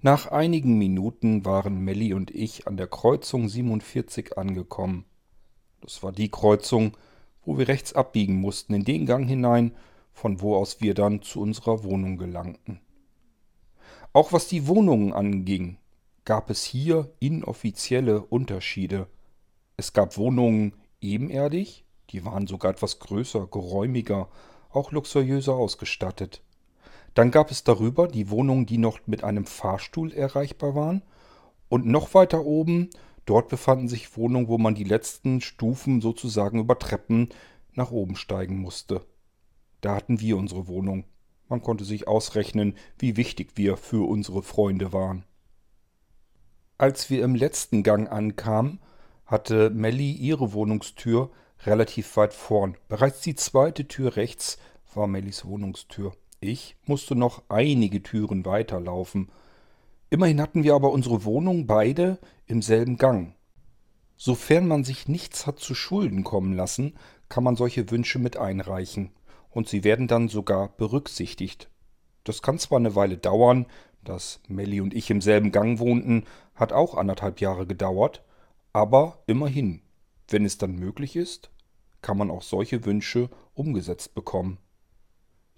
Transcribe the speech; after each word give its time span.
Nach 0.00 0.28
einigen 0.28 0.78
Minuten 0.78 1.44
waren 1.44 1.80
Melly 1.80 2.14
und 2.14 2.30
ich 2.30 2.68
an 2.68 2.76
der 2.76 2.86
Kreuzung 2.86 3.48
47 3.48 4.38
angekommen. 4.38 5.04
Das 5.80 6.04
war 6.04 6.12
die 6.12 6.30
Kreuzung, 6.30 6.96
wo 7.44 7.58
wir 7.58 7.66
rechts 7.66 7.94
abbiegen 7.94 8.36
mussten 8.36 8.74
in 8.74 8.84
den 8.84 9.06
Gang 9.06 9.26
hinein, 9.26 9.74
von 10.12 10.40
wo 10.40 10.54
aus 10.54 10.80
wir 10.80 10.94
dann 10.94 11.22
zu 11.22 11.40
unserer 11.40 11.82
Wohnung 11.82 12.16
gelangten. 12.16 12.80
Auch 14.12 14.32
was 14.32 14.46
die 14.46 14.68
Wohnungen 14.68 15.12
anging, 15.12 15.78
gab 16.24 16.48
es 16.48 16.62
hier 16.62 17.10
inoffizielle 17.18 18.20
Unterschiede. 18.20 19.08
Es 19.76 19.92
gab 19.94 20.16
Wohnungen 20.16 20.74
ebenerdig, 21.00 21.84
die 22.10 22.24
waren 22.24 22.46
sogar 22.46 22.70
etwas 22.70 23.00
größer, 23.00 23.48
geräumiger, 23.48 24.28
auch 24.70 24.92
luxuriöser 24.92 25.54
ausgestattet. 25.54 26.40
Dann 27.18 27.32
gab 27.32 27.50
es 27.50 27.64
darüber 27.64 28.06
die 28.06 28.30
Wohnungen, 28.30 28.64
die 28.64 28.78
noch 28.78 29.00
mit 29.06 29.24
einem 29.24 29.44
Fahrstuhl 29.44 30.12
erreichbar 30.12 30.76
waren. 30.76 31.02
Und 31.68 31.84
noch 31.84 32.14
weiter 32.14 32.44
oben, 32.44 32.90
dort 33.26 33.48
befanden 33.48 33.88
sich 33.88 34.16
Wohnungen, 34.16 34.46
wo 34.46 34.56
man 34.56 34.76
die 34.76 34.84
letzten 34.84 35.40
Stufen 35.40 36.00
sozusagen 36.00 36.60
über 36.60 36.78
Treppen 36.78 37.30
nach 37.72 37.90
oben 37.90 38.14
steigen 38.14 38.58
musste. 38.58 39.04
Da 39.80 39.96
hatten 39.96 40.20
wir 40.20 40.36
unsere 40.36 40.68
Wohnung. 40.68 41.06
Man 41.48 41.60
konnte 41.60 41.84
sich 41.84 42.06
ausrechnen, 42.06 42.76
wie 43.00 43.16
wichtig 43.16 43.54
wir 43.56 43.76
für 43.76 44.08
unsere 44.08 44.44
Freunde 44.44 44.92
waren. 44.92 45.24
Als 46.76 47.10
wir 47.10 47.24
im 47.24 47.34
letzten 47.34 47.82
Gang 47.82 48.08
ankamen, 48.08 48.78
hatte 49.26 49.70
Melly 49.70 50.12
ihre 50.12 50.52
Wohnungstür 50.52 51.32
relativ 51.66 52.16
weit 52.16 52.32
vorn. 52.32 52.76
Bereits 52.86 53.22
die 53.22 53.34
zweite 53.34 53.88
Tür 53.88 54.14
rechts 54.14 54.56
war 54.94 55.08
Mellys 55.08 55.44
Wohnungstür. 55.44 56.12
Ich 56.40 56.76
musste 56.86 57.16
noch 57.16 57.42
einige 57.48 58.02
Türen 58.02 58.44
weiterlaufen. 58.44 59.28
Immerhin 60.08 60.40
hatten 60.40 60.62
wir 60.62 60.74
aber 60.74 60.92
unsere 60.92 61.24
Wohnung 61.24 61.66
beide 61.66 62.18
im 62.46 62.62
selben 62.62 62.96
Gang. 62.96 63.34
Sofern 64.16 64.68
man 64.68 64.84
sich 64.84 65.08
nichts 65.08 65.46
hat 65.46 65.58
zu 65.58 65.74
Schulden 65.74 66.22
kommen 66.22 66.52
lassen, 66.54 66.94
kann 67.28 67.42
man 67.42 67.56
solche 67.56 67.90
Wünsche 67.90 68.20
mit 68.20 68.36
einreichen. 68.36 69.10
Und 69.50 69.68
sie 69.68 69.82
werden 69.82 70.06
dann 70.06 70.28
sogar 70.28 70.68
berücksichtigt. 70.76 71.70
Das 72.22 72.40
kann 72.40 72.58
zwar 72.58 72.78
eine 72.78 72.94
Weile 72.94 73.16
dauern, 73.16 73.66
dass 74.04 74.40
Melly 74.46 74.80
und 74.80 74.94
ich 74.94 75.10
im 75.10 75.20
selben 75.20 75.50
Gang 75.50 75.80
wohnten, 75.80 76.24
hat 76.54 76.72
auch 76.72 76.94
anderthalb 76.94 77.40
Jahre 77.40 77.66
gedauert, 77.66 78.22
aber 78.72 79.22
immerhin, 79.26 79.82
wenn 80.28 80.44
es 80.44 80.58
dann 80.58 80.76
möglich 80.76 81.16
ist, 81.16 81.50
kann 82.00 82.16
man 82.16 82.30
auch 82.30 82.42
solche 82.42 82.84
Wünsche 82.84 83.28
umgesetzt 83.54 84.14
bekommen. 84.14 84.58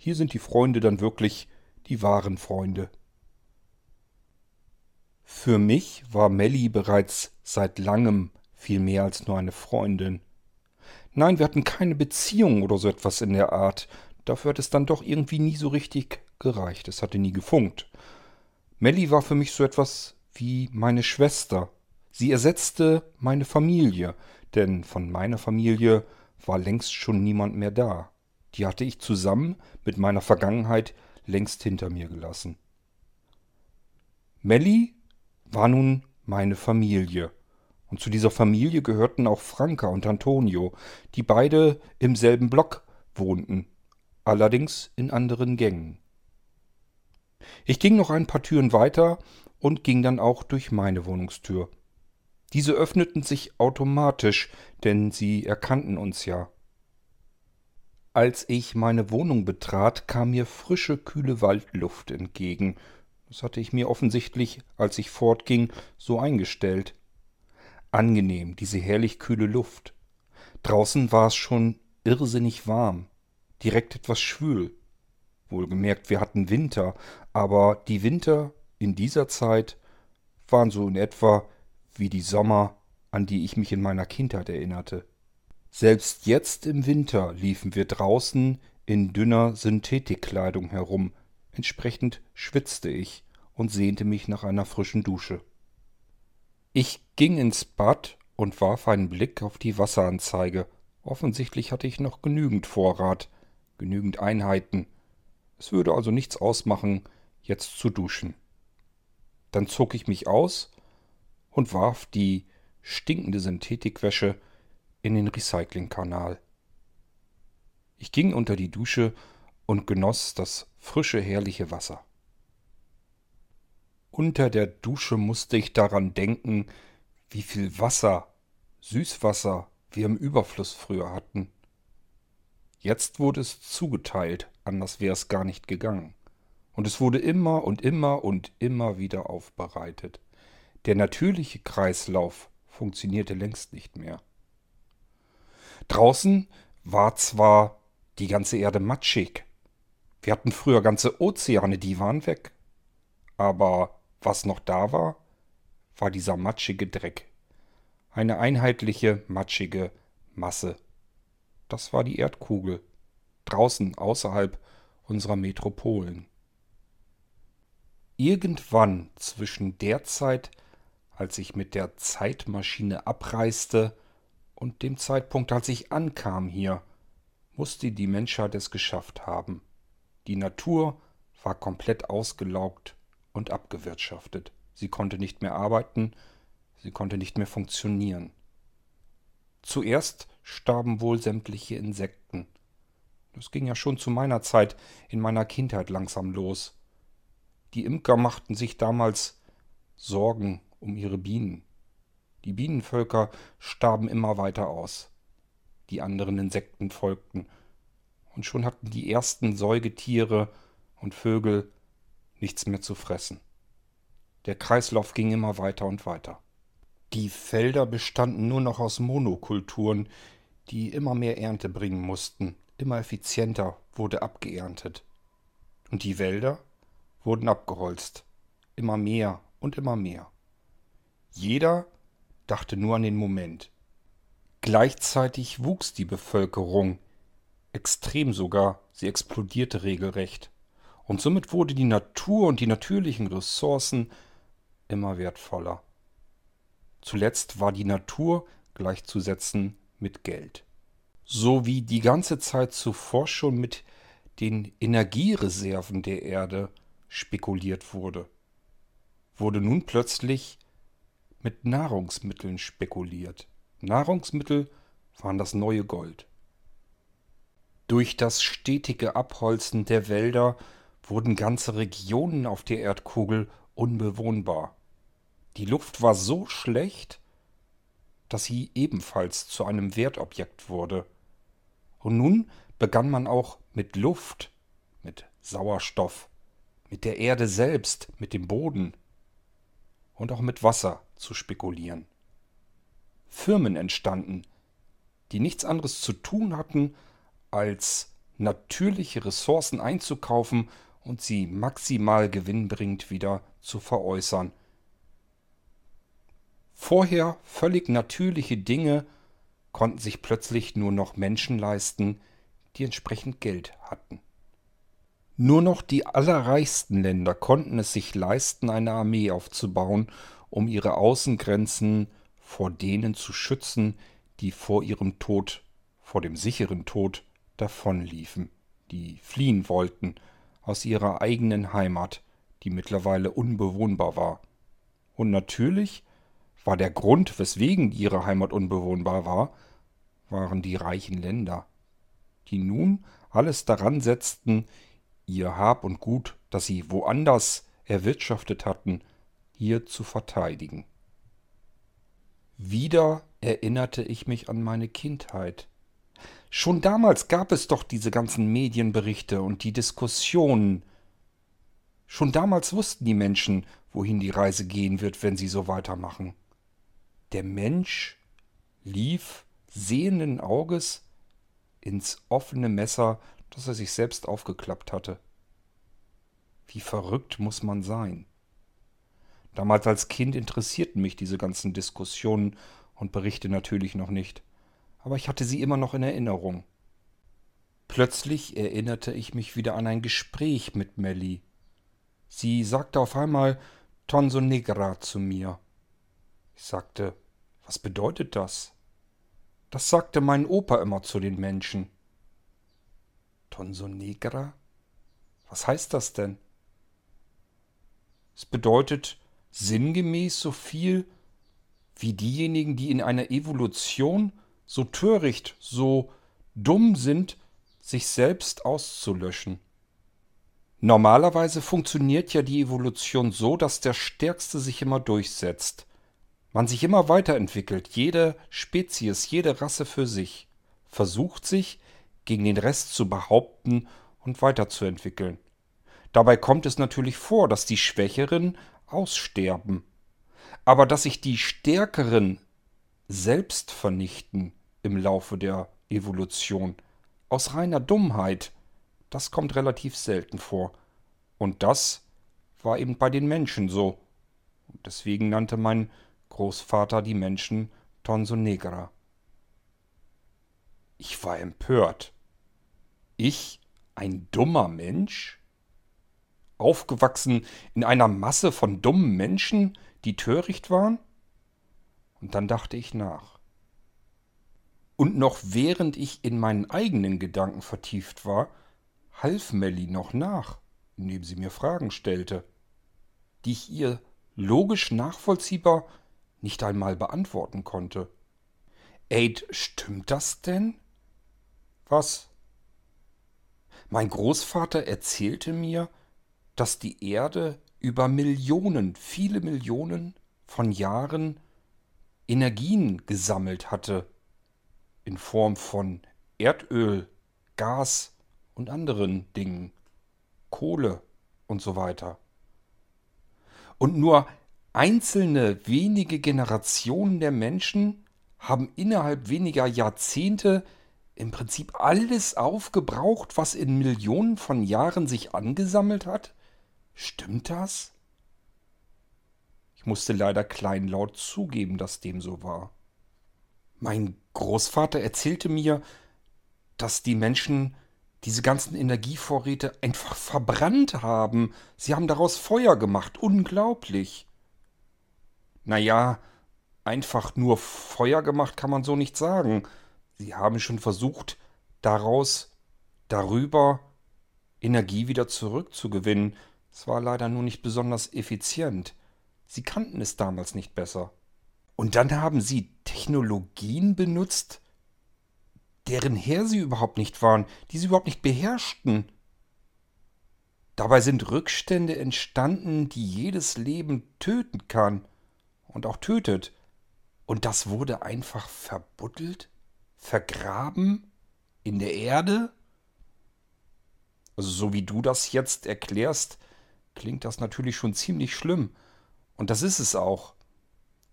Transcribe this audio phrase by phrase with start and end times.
[0.02, 1.46] Hier sind die Freunde dann wirklich
[1.88, 2.88] die wahren Freunde.
[5.22, 10.22] Für mich war Melly bereits seit langem viel mehr als nur eine Freundin.
[11.12, 13.88] Nein, wir hatten keine Beziehung oder so etwas in der Art.
[14.24, 16.88] Dafür hat es dann doch irgendwie nie so richtig gereicht.
[16.88, 17.90] Es hatte nie gefunkt.
[18.78, 21.68] Melly war für mich so etwas wie meine Schwester.
[22.10, 24.14] Sie ersetzte meine Familie,
[24.54, 26.06] denn von meiner Familie
[26.46, 28.10] war längst schon niemand mehr da.
[28.54, 30.94] Die hatte ich zusammen mit meiner Vergangenheit
[31.26, 32.58] längst hinter mir gelassen.
[34.42, 34.94] Melly
[35.44, 37.30] war nun meine Familie.
[37.88, 40.72] Und zu dieser Familie gehörten auch Franka und Antonio,
[41.14, 42.84] die beide im selben Block
[43.14, 43.66] wohnten,
[44.24, 45.98] allerdings in anderen Gängen.
[47.64, 49.18] Ich ging noch ein paar Türen weiter
[49.58, 51.68] und ging dann auch durch meine Wohnungstür.
[52.52, 54.50] Diese öffneten sich automatisch,
[54.84, 56.48] denn sie erkannten uns ja.
[58.12, 62.74] Als ich meine Wohnung betrat, kam mir frische, kühle Waldluft entgegen.
[63.28, 66.96] Das hatte ich mir offensichtlich, als ich fortging, so eingestellt.
[67.92, 69.94] Angenehm, diese herrlich kühle Luft.
[70.64, 73.06] Draußen war es schon irrsinnig warm,
[73.62, 74.74] direkt etwas schwül.
[75.48, 76.96] Wohlgemerkt, wir hatten Winter,
[77.32, 79.76] aber die Winter in dieser Zeit
[80.48, 81.48] waren so in etwa
[81.94, 82.76] wie die Sommer,
[83.12, 85.06] an die ich mich in meiner Kindheit erinnerte.
[85.70, 91.12] Selbst jetzt im Winter liefen wir draußen in dünner Synthetikkleidung herum,
[91.52, 95.40] entsprechend schwitzte ich und sehnte mich nach einer frischen Dusche.
[96.72, 100.66] Ich ging ins Bad und warf einen Blick auf die Wasseranzeige.
[101.02, 103.28] Offensichtlich hatte ich noch genügend Vorrat,
[103.78, 104.86] genügend Einheiten.
[105.58, 107.02] Es würde also nichts ausmachen,
[107.42, 108.34] jetzt zu duschen.
[109.52, 110.70] Dann zog ich mich aus
[111.50, 112.46] und warf die
[112.82, 114.36] stinkende Synthetikwäsche
[115.02, 116.40] in den Recyclingkanal.
[117.98, 119.12] Ich ging unter die Dusche
[119.66, 122.04] und genoss das frische, herrliche Wasser.
[124.10, 126.66] Unter der Dusche musste ich daran denken,
[127.30, 128.32] wie viel Wasser,
[128.80, 131.50] Süßwasser wir im Überfluss früher hatten.
[132.80, 136.14] Jetzt wurde es zugeteilt, anders wäre es gar nicht gegangen.
[136.72, 140.20] Und es wurde immer und immer und immer wieder aufbereitet.
[140.86, 144.22] Der natürliche Kreislauf funktionierte längst nicht mehr.
[145.90, 146.46] Draußen
[146.84, 147.80] war zwar
[148.20, 149.44] die ganze Erde matschig.
[150.22, 152.52] Wir hatten früher ganze Ozeane, die waren weg.
[153.36, 155.16] Aber was noch da war,
[155.96, 157.26] war dieser matschige Dreck.
[158.12, 159.90] Eine einheitliche, matschige
[160.36, 160.76] Masse.
[161.68, 162.84] Das war die Erdkugel.
[163.44, 164.60] Draußen, außerhalb
[165.08, 166.26] unserer Metropolen.
[168.16, 170.52] Irgendwann zwischen der Zeit,
[171.16, 173.96] als ich mit der Zeitmaschine abreiste,
[174.60, 176.82] und dem Zeitpunkt, als ich ankam hier,
[177.56, 179.62] musste die Menschheit es geschafft haben.
[180.28, 181.00] Die Natur
[181.42, 182.94] war komplett ausgelaugt
[183.32, 184.52] und abgewirtschaftet.
[184.74, 186.12] Sie konnte nicht mehr arbeiten,
[186.76, 188.32] sie konnte nicht mehr funktionieren.
[189.62, 192.46] Zuerst starben wohl sämtliche Insekten.
[193.32, 194.76] Das ging ja schon zu meiner Zeit
[195.08, 196.78] in meiner Kindheit langsam los.
[197.72, 199.40] Die Imker machten sich damals
[199.96, 201.62] Sorgen um ihre Bienen.
[202.44, 205.10] Die Bienenvölker starben immer weiter aus.
[205.90, 207.46] Die anderen Insekten folgten.
[208.34, 210.48] Und schon hatten die ersten Säugetiere
[210.96, 211.70] und Vögel
[212.38, 213.40] nichts mehr zu fressen.
[214.46, 216.40] Der Kreislauf ging immer weiter und weiter.
[217.12, 220.08] Die Felder bestanden nur noch aus Monokulturen,
[220.70, 222.56] die immer mehr Ernte bringen mussten.
[222.78, 225.04] Immer effizienter wurde abgeerntet.
[225.90, 226.58] Und die Wälder
[227.24, 228.24] wurden abgeholzt.
[228.76, 230.30] Immer mehr und immer mehr.
[231.32, 231.86] Jeder
[232.50, 233.70] dachte nur an den Moment.
[234.60, 236.98] Gleichzeitig wuchs die Bevölkerung,
[237.72, 240.50] extrem sogar, sie explodierte regelrecht.
[241.04, 244.10] Und somit wurde die Natur und die natürlichen Ressourcen
[244.88, 245.82] immer wertvoller.
[247.00, 250.64] Zuletzt war die Natur gleichzusetzen mit Geld.
[251.24, 253.84] So wie die ganze Zeit zuvor schon mit
[254.40, 256.70] den Energiereserven der Erde
[257.08, 258.28] spekuliert wurde,
[259.36, 260.58] wurde nun plötzlich
[261.42, 263.46] mit Nahrungsmitteln spekuliert.
[263.80, 264.70] Nahrungsmittel
[265.18, 266.26] waren das neue Gold.
[267.88, 270.56] Durch das stetige Abholzen der Wälder
[271.02, 274.76] wurden ganze Regionen auf der Erdkugel unbewohnbar.
[275.56, 277.20] Die Luft war so schlecht,
[278.28, 281.04] dass sie ebenfalls zu einem Wertobjekt wurde.
[281.98, 282.48] Und nun
[282.78, 284.52] begann man auch mit Luft,
[285.02, 286.28] mit Sauerstoff,
[286.90, 288.94] mit der Erde selbst, mit dem Boden
[290.14, 292.06] und auch mit Wasser zu spekulieren.
[293.28, 294.42] Firmen entstanden,
[295.32, 296.94] die nichts anderes zu tun hatten,
[297.50, 300.68] als natürliche Ressourcen einzukaufen
[301.04, 304.52] und sie maximal gewinnbringend wieder zu veräußern.
[306.74, 309.06] Vorher völlig natürliche Dinge
[309.72, 312.20] konnten sich plötzlich nur noch Menschen leisten,
[312.76, 314.20] die entsprechend Geld hatten.
[315.36, 320.08] Nur noch die allerreichsten Länder konnten es sich leisten, eine Armee aufzubauen,
[320.50, 322.08] um ihre Außengrenzen
[322.40, 323.96] vor denen zu schützen,
[324.40, 325.62] die vor ihrem Tod,
[326.02, 327.24] vor dem sicheren Tod
[327.56, 328.50] davonliefen,
[328.90, 330.16] die fliehen wollten
[330.62, 332.22] aus ihrer eigenen Heimat,
[332.62, 334.40] die mittlerweile unbewohnbar war.
[335.14, 336.02] Und natürlich
[336.64, 339.52] war der Grund, weswegen ihre Heimat unbewohnbar war,
[340.28, 341.66] waren die reichen Länder,
[342.48, 344.66] die nun alles daran setzten,
[345.26, 349.02] ihr Hab und Gut, das sie woanders erwirtschaftet hatten,
[349.60, 350.86] hier zu verteidigen.
[352.56, 355.68] Wieder erinnerte ich mich an meine Kindheit.
[356.48, 360.82] Schon damals gab es doch diese ganzen Medienberichte und die Diskussionen.
[362.06, 366.32] Schon damals wussten die Menschen, wohin die Reise gehen wird, wenn sie so weitermachen.
[367.32, 368.16] Der Mensch
[368.82, 371.04] lief sehenden Auges
[371.82, 375.18] ins offene Messer das er sich selbst aufgeklappt hatte.
[376.68, 378.24] Wie verrückt muss man sein?
[379.54, 382.56] Damals als Kind interessierten mich diese ganzen Diskussionen
[382.94, 384.42] und Berichte natürlich noch nicht,
[385.00, 386.64] aber ich hatte sie immer noch in Erinnerung.
[387.88, 391.42] Plötzlich erinnerte ich mich wieder an ein Gespräch mit Melly.
[392.28, 393.58] Sie sagte auf einmal
[394.06, 395.58] Tonso Negra zu mir.
[396.54, 397.16] Ich sagte,
[397.66, 398.72] was bedeutet das?
[399.70, 401.90] Das sagte mein Opa immer zu den Menschen.
[403.50, 404.52] Tonso Negra?
[405.48, 406.38] Was heißt das denn?
[408.36, 409.18] Es bedeutet
[409.50, 411.06] sinngemäß so viel
[411.96, 414.32] wie diejenigen, die in einer Evolution
[414.66, 416.10] so töricht, so
[416.54, 417.36] dumm sind,
[417.80, 419.58] sich selbst auszulöschen.
[420.80, 425.86] Normalerweise funktioniert ja die Evolution so, dass der Stärkste sich immer durchsetzt.
[426.52, 430.48] Man sich immer weiterentwickelt, jede Spezies, jede Rasse für sich,
[430.88, 431.78] versucht sich
[432.24, 433.88] gegen den Rest zu behaupten
[434.20, 435.38] und weiterzuentwickeln.
[436.12, 438.56] Dabei kommt es natürlich vor, dass die Schwächeren
[438.92, 439.84] aussterben.
[440.64, 442.38] Aber dass sich die Stärkeren
[443.08, 446.76] selbst vernichten im Laufe der Evolution,
[447.28, 448.52] aus reiner Dummheit,
[449.08, 450.72] das kommt relativ selten vor.
[451.38, 452.02] Und das
[452.62, 453.98] war eben bei den Menschen so.
[454.68, 455.90] Und deswegen nannte mein
[456.28, 457.70] Großvater die Menschen
[458.02, 458.90] Tonso Negra.
[460.98, 462.12] Ich war empört.
[463.16, 463.60] Ich,
[463.94, 465.39] ein dummer Mensch?
[466.60, 470.98] Aufgewachsen in einer Masse von dummen Menschen, die töricht waren?
[472.20, 473.38] Und dann dachte ich nach.
[474.96, 478.50] Und noch während ich in meinen eigenen Gedanken vertieft war,
[479.12, 480.58] half Melly noch nach,
[480.96, 482.44] indem sie mir Fragen stellte,
[483.44, 484.00] die ich ihr
[484.36, 485.86] logisch nachvollziehbar
[486.42, 488.10] nicht einmal beantworten konnte.
[489.08, 490.78] Aid, stimmt das denn?
[491.86, 492.28] Was?
[493.88, 495.88] Mein Großvater erzählte mir,
[496.60, 500.14] dass die Erde über Millionen, viele Millionen
[500.44, 501.40] von Jahren
[502.28, 504.06] Energien gesammelt hatte,
[505.04, 506.02] in Form von
[506.36, 507.08] Erdöl,
[507.56, 508.12] Gas
[508.54, 509.72] und anderen Dingen,
[510.50, 511.00] Kohle
[511.46, 512.18] und so weiter.
[513.78, 514.26] Und nur
[514.74, 518.04] Einzelne wenige Generationen der Menschen
[518.38, 520.62] haben innerhalb weniger Jahrzehnte
[521.14, 526.34] im Prinzip alles aufgebraucht, was in Millionen von Jahren sich angesammelt hat?
[527.02, 527.92] Stimmt das?
[529.74, 532.74] Ich musste leider kleinlaut zugeben, dass dem so war.
[533.78, 535.80] Mein Großvater erzählte mir,
[536.76, 537.74] dass die Menschen
[538.24, 541.54] diese ganzen Energievorräte einfach verbrannt haben.
[541.78, 543.16] Sie haben daraus Feuer gemacht.
[543.16, 544.26] Unglaublich.
[545.64, 546.18] Naja,
[546.84, 549.62] einfach nur Feuer gemacht kann man so nicht sagen.
[550.18, 551.38] Sie haben schon versucht,
[551.80, 552.52] daraus,
[553.08, 553.80] darüber
[554.60, 556.36] Energie wieder zurückzugewinnen.
[556.72, 558.94] Es war leider nur nicht besonders effizient.
[559.46, 561.12] Sie kannten es damals nicht besser.
[561.76, 564.60] Und dann haben sie Technologien benutzt,
[565.88, 569.10] deren Herr sie überhaupt nicht waren, die sie überhaupt nicht beherrschten.
[570.76, 575.04] Dabei sind Rückstände entstanden, die jedes Leben töten kann
[575.66, 576.52] und auch tötet.
[577.26, 579.50] Und das wurde einfach verbuddelt,
[579.96, 581.10] vergraben
[581.62, 582.52] in der Erde?
[584.36, 586.38] Also so wie du das jetzt erklärst,
[587.00, 588.74] klingt das natürlich schon ziemlich schlimm.
[589.38, 590.34] Und das ist es auch.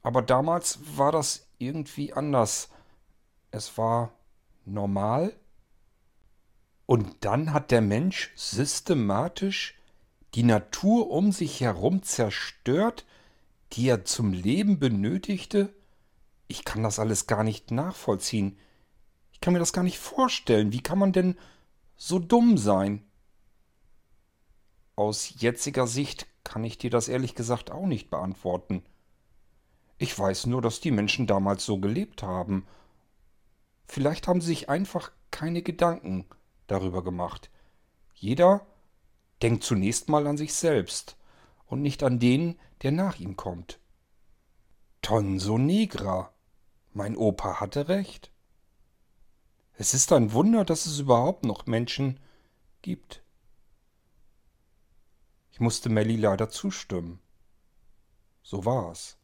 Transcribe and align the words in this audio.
Aber 0.04 0.22
damals 0.22 0.80
war 0.98 1.14
das 1.14 1.48
irgendwie 1.60 2.12
anders. 2.12 2.68
Es 3.52 3.78
war 3.78 4.12
normal. 4.66 5.34
Und 6.86 7.16
dann 7.22 7.54
hat 7.54 7.72
der 7.72 7.80
Mensch 7.80 8.34
systematisch 8.36 9.80
die 10.36 10.44
Natur 10.44 11.10
um 11.10 11.32
sich 11.32 11.62
herum 11.62 12.04
zerstört, 12.04 13.06
die 13.72 13.88
er 13.88 14.04
zum 14.04 14.34
Leben 14.34 14.80
benötigte? 14.80 15.74
Ich 16.50 16.66
kann 16.66 16.84
das 16.84 17.00
alles 17.00 17.28
gar 17.28 17.46
nicht 17.46 17.72
nachvollziehen. 17.72 18.58
Ich 19.32 19.40
kann 19.40 19.54
mir 19.54 19.60
das 19.60 19.72
gar 19.72 19.84
nicht 19.84 20.00
vorstellen. 20.00 20.74
Wie 20.74 20.84
kann 20.84 21.00
man 21.00 21.14
denn 21.14 21.38
so 21.96 22.20
dumm 22.20 22.58
sein? 22.58 23.07
Aus 24.98 25.40
jetziger 25.40 25.86
Sicht 25.86 26.26
kann 26.44 26.64
ich 26.64 26.80
dir 26.80 26.90
das 26.90 27.08
ehrlich 27.08 27.36
gesagt 27.36 27.70
auch 27.70 27.86
nicht 27.86 28.10
beantworten. 28.10 28.84
Ich 30.00 30.18
weiß 30.18 30.48
nur, 30.48 30.60
dass 30.60 30.82
die 30.82 30.90
Menschen 30.90 31.28
damals 31.28 31.64
so 31.66 31.78
gelebt 31.78 32.24
haben. 32.24 32.66
Vielleicht 33.88 34.28
haben 34.28 34.42
sie 34.42 34.48
sich 34.48 34.70
einfach 34.70 35.12
keine 35.30 35.62
Gedanken 35.62 36.26
darüber 36.66 37.04
gemacht. 37.04 37.52
Jeder 38.16 38.66
denkt 39.44 39.64
zunächst 39.64 40.10
mal 40.10 40.26
an 40.26 40.36
sich 40.36 40.56
selbst 40.56 41.16
und 41.68 41.84
nicht 41.84 42.02
an 42.02 42.18
den, 42.18 42.58
der 42.82 42.92
nach 42.92 43.20
ihm 43.20 43.38
kommt. 43.38 43.80
Tonso 45.04 45.60
Negra. 45.60 46.34
Mein 46.94 47.16
Opa 47.16 47.60
hatte 47.60 47.88
recht. 47.88 48.32
Es 49.74 49.94
ist 49.94 50.12
ein 50.12 50.34
Wunder, 50.34 50.66
dass 50.66 50.88
es 50.88 50.98
überhaupt 50.98 51.46
noch 51.46 51.68
Menschen 51.68 52.20
gibt. 52.82 53.22
Ich 55.58 55.62
musste 55.62 55.90
Melly 55.90 56.18
leider 56.18 56.52
zustimmen. 56.52 57.20
So 58.44 58.64
war 58.64 58.92
es. 58.92 59.18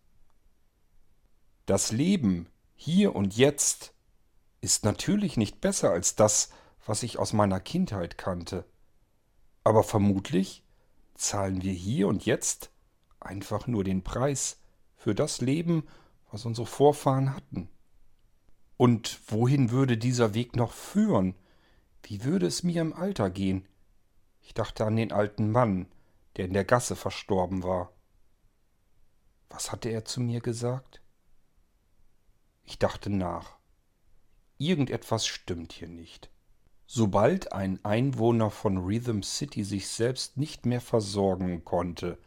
Das 1.67 1.91
Leben 1.91 2.49
hier 2.73 3.15
und 3.15 3.37
jetzt 3.37 3.93
ist 4.59 4.83
natürlich 4.83 5.37
nicht 5.37 5.61
besser 5.61 5.91
als 5.91 6.15
das, 6.15 6.49
was 6.87 7.03
ich 7.03 7.19
aus 7.19 7.33
meiner 7.33 7.59
Kindheit 7.59 8.17
kannte. 8.17 8.65
Aber 9.63 9.83
vermutlich 9.83 10.63
zahlen 11.13 11.61
wir 11.61 11.71
hier 11.71 12.07
und 12.07 12.25
jetzt 12.25 12.71
einfach 13.19 13.67
nur 13.67 13.83
den 13.83 14.03
Preis 14.03 14.57
für 14.95 15.13
das 15.13 15.39
Leben, 15.39 15.85
was 16.31 16.45
unsere 16.45 16.65
Vorfahren 16.65 17.35
hatten. 17.35 17.69
Und 18.75 19.19
wohin 19.27 19.69
würde 19.69 19.99
dieser 19.99 20.33
Weg 20.33 20.55
noch 20.55 20.71
führen? 20.71 21.35
Wie 22.01 22.23
würde 22.23 22.47
es 22.47 22.63
mir 22.63 22.81
im 22.81 22.93
Alter 22.93 23.29
gehen? 23.29 23.67
Ich 24.41 24.55
dachte 24.55 24.83
an 24.83 24.95
den 24.95 25.11
alten 25.11 25.51
Mann, 25.51 25.85
der 26.35 26.45
in 26.45 26.53
der 26.53 26.65
Gasse 26.65 26.95
verstorben 26.95 27.63
war. 27.63 27.91
Was 29.49 29.71
hatte 29.71 29.89
er 29.89 30.05
zu 30.05 30.19
mir 30.19 30.39
gesagt? 30.41 31.01
Ich 32.63 32.79
dachte 32.79 33.09
nach. 33.09 33.57
Irgendetwas 34.57 35.27
stimmt 35.27 35.73
hier 35.73 35.89
nicht. 35.89 36.31
Sobald 36.85 37.53
ein 37.53 37.83
Einwohner 37.83 38.49
von 38.49 38.77
Rhythm 38.77 39.21
City 39.21 39.63
sich 39.63 39.87
selbst 39.87 40.37
nicht 40.37 40.65
mehr 40.65 40.81
versorgen 40.81 41.63
konnte, 41.65 42.17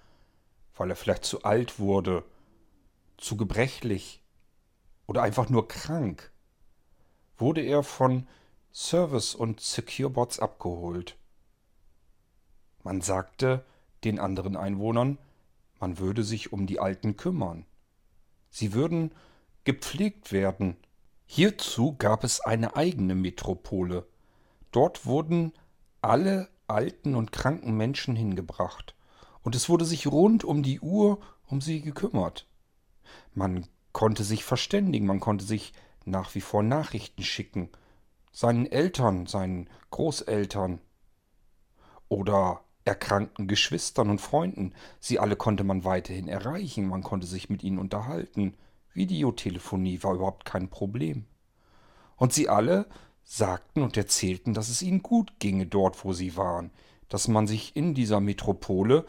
weil 0.74 0.90
er 0.90 0.96
vielleicht 0.96 1.24
zu 1.24 1.42
alt 1.44 1.78
wurde, 1.78 2.24
zu 3.16 3.36
gebrechlich 3.36 4.22
oder 5.06 5.22
einfach 5.22 5.48
nur 5.48 5.68
krank, 5.68 6.32
wurde 7.36 7.62
er 7.62 7.82
von 7.82 8.26
Service 8.72 9.34
und 9.34 9.60
Securebots 9.60 10.38
abgeholt. 10.38 11.16
Man 12.82 13.00
sagte, 13.00 13.64
den 14.04 14.18
anderen 14.18 14.56
Einwohnern, 14.56 15.18
man 15.80 15.98
würde 15.98 16.24
sich 16.24 16.52
um 16.52 16.66
die 16.66 16.80
Alten 16.80 17.16
kümmern. 17.16 17.66
Sie 18.50 18.72
würden 18.72 19.12
gepflegt 19.64 20.32
werden. 20.32 20.76
Hierzu 21.26 21.96
gab 21.98 22.24
es 22.24 22.40
eine 22.40 22.76
eigene 22.76 23.14
Metropole. 23.14 24.06
Dort 24.70 25.06
wurden 25.06 25.52
alle 26.00 26.48
alten 26.68 27.14
und 27.14 27.32
kranken 27.32 27.76
Menschen 27.76 28.16
hingebracht, 28.16 28.94
und 29.42 29.54
es 29.54 29.68
wurde 29.68 29.84
sich 29.84 30.06
rund 30.06 30.44
um 30.44 30.62
die 30.62 30.80
Uhr 30.80 31.20
um 31.46 31.60
sie 31.60 31.80
gekümmert. 31.80 32.46
Man 33.34 33.66
konnte 33.92 34.24
sich 34.24 34.44
verständigen, 34.44 35.06
man 35.06 35.20
konnte 35.20 35.44
sich 35.44 35.72
nach 36.04 36.34
wie 36.34 36.40
vor 36.40 36.62
Nachrichten 36.62 37.22
schicken, 37.22 37.70
seinen 38.32 38.66
Eltern, 38.66 39.26
seinen 39.26 39.70
Großeltern 39.90 40.80
oder 42.08 42.60
erkrankten 42.86 43.48
Geschwistern 43.48 44.10
und 44.10 44.20
Freunden. 44.20 44.72
Sie 45.00 45.18
alle 45.18 45.36
konnte 45.36 45.64
man 45.64 45.84
weiterhin 45.84 46.28
erreichen, 46.28 46.88
man 46.88 47.02
konnte 47.02 47.26
sich 47.26 47.50
mit 47.50 47.62
ihnen 47.62 47.78
unterhalten. 47.78 48.54
Videotelefonie 48.94 50.02
war 50.02 50.14
überhaupt 50.14 50.44
kein 50.44 50.68
Problem. 50.68 51.26
Und 52.16 52.32
sie 52.32 52.48
alle 52.48 52.86
sagten 53.24 53.82
und 53.82 53.96
erzählten, 53.96 54.54
dass 54.54 54.68
es 54.68 54.82
ihnen 54.82 55.02
gut 55.02 55.38
ginge 55.40 55.66
dort, 55.66 56.04
wo 56.04 56.12
sie 56.12 56.36
waren, 56.36 56.70
dass 57.08 57.28
man 57.28 57.46
sich 57.46 57.76
in 57.76 57.94
dieser 57.94 58.20
Metropole 58.20 59.04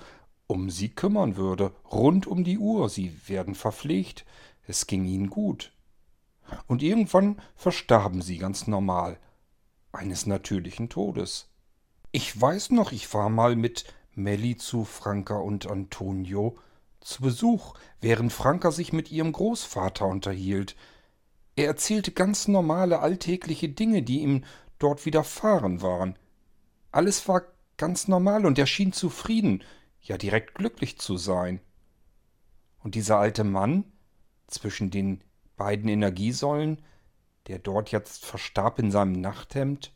um 0.47 0.69
sie 0.69 0.89
kümmern 0.89 1.35
würde, 1.35 1.73
rund 1.91 2.25
um 2.25 2.43
die 2.43 2.57
Uhr, 2.57 2.89
sie 2.89 3.15
werden 3.27 3.53
verpflegt, 3.53 4.25
es 4.65 4.87
ging 4.87 5.05
ihnen 5.05 5.29
gut. 5.29 5.71
Und 6.67 6.81
irgendwann 6.81 7.41
verstarben 7.55 8.21
sie 8.21 8.37
ganz 8.37 8.67
normal, 8.67 9.19
eines 9.91 10.25
natürlichen 10.25 10.89
Todes. 10.89 11.49
Ich 12.17 12.41
weiß 12.41 12.71
noch, 12.71 12.93
ich 12.93 13.13
war 13.13 13.29
mal 13.29 13.55
mit 13.55 13.85
Melli 14.15 14.57
zu 14.57 14.85
Franka 14.85 15.37
und 15.37 15.69
Antonio 15.69 16.57
zu 16.99 17.21
Besuch, 17.21 17.75
während 18.01 18.33
Franka 18.33 18.71
sich 18.71 18.91
mit 18.91 19.11
ihrem 19.11 19.31
Großvater 19.31 20.07
unterhielt. 20.07 20.75
Er 21.55 21.67
erzählte 21.67 22.11
ganz 22.11 22.47
normale 22.47 23.01
alltägliche 23.01 23.69
Dinge, 23.69 24.01
die 24.01 24.21
ihm 24.21 24.45
dort 24.79 25.05
widerfahren 25.05 25.83
waren. 25.83 26.17
Alles 26.91 27.27
war 27.27 27.43
ganz 27.77 28.07
normal 28.07 28.47
und 28.47 28.57
er 28.57 28.65
schien 28.65 28.93
zufrieden, 28.93 29.63
ja 30.01 30.17
direkt 30.17 30.55
glücklich 30.55 30.97
zu 30.97 31.17
sein. 31.17 31.59
Und 32.79 32.95
dieser 32.95 33.19
alte 33.19 33.43
Mann 33.43 33.83
zwischen 34.47 34.89
den 34.89 35.23
beiden 35.55 35.87
Energiesäulen, 35.87 36.81
der 37.45 37.59
dort 37.59 37.91
jetzt 37.91 38.25
verstarb 38.25 38.79
in 38.79 38.89
seinem 38.89 39.21
Nachthemd, 39.21 39.93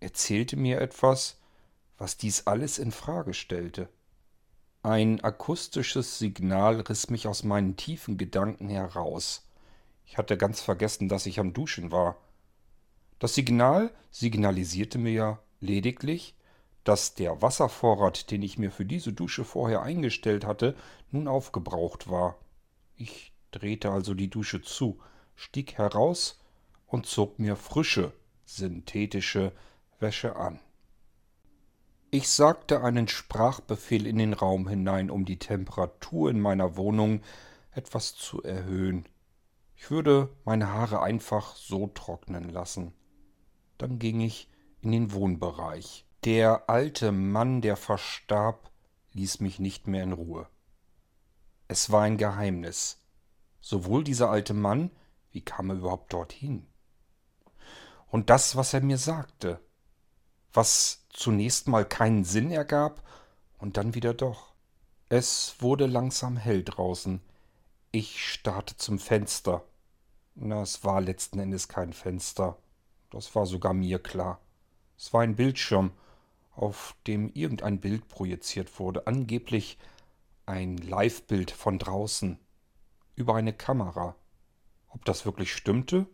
erzählte 0.00 0.56
mir 0.56 0.80
etwas, 0.80 1.38
was 1.98 2.16
dies 2.16 2.46
alles 2.46 2.78
in 2.78 2.92
Frage 2.92 3.34
stellte. 3.34 3.88
Ein 4.82 5.22
akustisches 5.22 6.18
Signal 6.18 6.80
riss 6.80 7.10
mich 7.10 7.26
aus 7.26 7.42
meinen 7.42 7.76
tiefen 7.76 8.18
Gedanken 8.18 8.68
heraus. 8.68 9.48
Ich 10.04 10.18
hatte 10.18 10.36
ganz 10.36 10.60
vergessen, 10.60 11.08
dass 11.08 11.26
ich 11.26 11.40
am 11.40 11.52
Duschen 11.52 11.90
war. 11.90 12.16
Das 13.18 13.34
Signal 13.34 13.90
signalisierte 14.10 14.98
mir 14.98 15.40
lediglich, 15.60 16.36
dass 16.84 17.14
der 17.14 17.42
Wasservorrat, 17.42 18.30
den 18.30 18.42
ich 18.42 18.58
mir 18.58 18.70
für 18.70 18.84
diese 18.84 19.12
Dusche 19.12 19.44
vorher 19.44 19.82
eingestellt 19.82 20.44
hatte, 20.44 20.76
nun 21.10 21.26
aufgebraucht 21.26 22.08
war. 22.08 22.36
Ich 22.94 23.32
drehte 23.50 23.90
also 23.90 24.14
die 24.14 24.30
Dusche 24.30 24.62
zu, 24.62 25.00
stieg 25.34 25.78
heraus 25.78 26.38
und 26.86 27.06
zog 27.06 27.40
mir 27.40 27.56
frische, 27.56 28.12
synthetische 28.44 29.52
Wäsche 30.00 30.36
an. 30.36 30.60
Ich 32.10 32.28
sagte 32.28 32.82
einen 32.82 33.08
Sprachbefehl 33.08 34.06
in 34.06 34.18
den 34.18 34.32
Raum 34.32 34.68
hinein, 34.68 35.10
um 35.10 35.24
die 35.24 35.38
Temperatur 35.38 36.30
in 36.30 36.40
meiner 36.40 36.76
Wohnung 36.76 37.22
etwas 37.72 38.14
zu 38.14 38.42
erhöhen. 38.42 39.08
Ich 39.74 39.90
würde 39.90 40.30
meine 40.44 40.72
Haare 40.72 41.02
einfach 41.02 41.56
so 41.56 41.88
trocknen 41.88 42.48
lassen. 42.48 42.92
Dann 43.78 43.98
ging 43.98 44.20
ich 44.20 44.50
in 44.80 44.92
den 44.92 45.12
Wohnbereich. 45.12 46.06
Der 46.24 46.70
alte 46.70 47.12
Mann, 47.12 47.60
der 47.60 47.76
verstarb, 47.76 48.70
ließ 49.12 49.40
mich 49.40 49.58
nicht 49.58 49.86
mehr 49.86 50.02
in 50.02 50.12
Ruhe. 50.12 50.48
Es 51.68 51.90
war 51.90 52.02
ein 52.02 52.16
Geheimnis. 52.16 53.02
Sowohl 53.60 54.04
dieser 54.04 54.30
alte 54.30 54.54
Mann, 54.54 54.90
wie 55.32 55.42
kam 55.42 55.70
er 55.70 55.76
überhaupt 55.76 56.12
dorthin? 56.12 56.66
Und 58.08 58.30
das, 58.30 58.56
was 58.56 58.72
er 58.72 58.80
mir 58.80 58.98
sagte, 58.98 59.60
was 60.56 61.04
zunächst 61.10 61.68
mal 61.68 61.84
keinen 61.84 62.24
Sinn 62.24 62.50
ergab 62.50 63.02
und 63.58 63.76
dann 63.76 63.94
wieder 63.94 64.14
doch. 64.14 64.52
Es 65.08 65.56
wurde 65.60 65.86
langsam 65.86 66.36
hell 66.36 66.64
draußen. 66.64 67.20
Ich 67.92 68.24
starrte 68.24 68.76
zum 68.76 68.98
Fenster. 68.98 69.62
Na, 70.34 70.62
es 70.62 70.82
war 70.82 71.00
letzten 71.00 71.38
Endes 71.38 71.68
kein 71.68 71.92
Fenster. 71.92 72.56
Das 73.10 73.34
war 73.34 73.46
sogar 73.46 73.72
mir 73.72 73.98
klar. 73.98 74.40
Es 74.98 75.12
war 75.12 75.22
ein 75.22 75.36
Bildschirm, 75.36 75.92
auf 76.54 76.96
dem 77.06 77.30
irgendein 77.34 77.80
Bild 77.80 78.08
projiziert 78.08 78.80
wurde, 78.80 79.06
angeblich 79.06 79.78
ein 80.46 80.78
Live-Bild 80.78 81.50
von 81.50 81.78
draußen, 81.78 82.38
über 83.14 83.34
eine 83.34 83.52
Kamera. 83.52 84.14
Ob 84.88 85.04
das 85.04 85.26
wirklich 85.26 85.52
stimmte? 85.52 86.06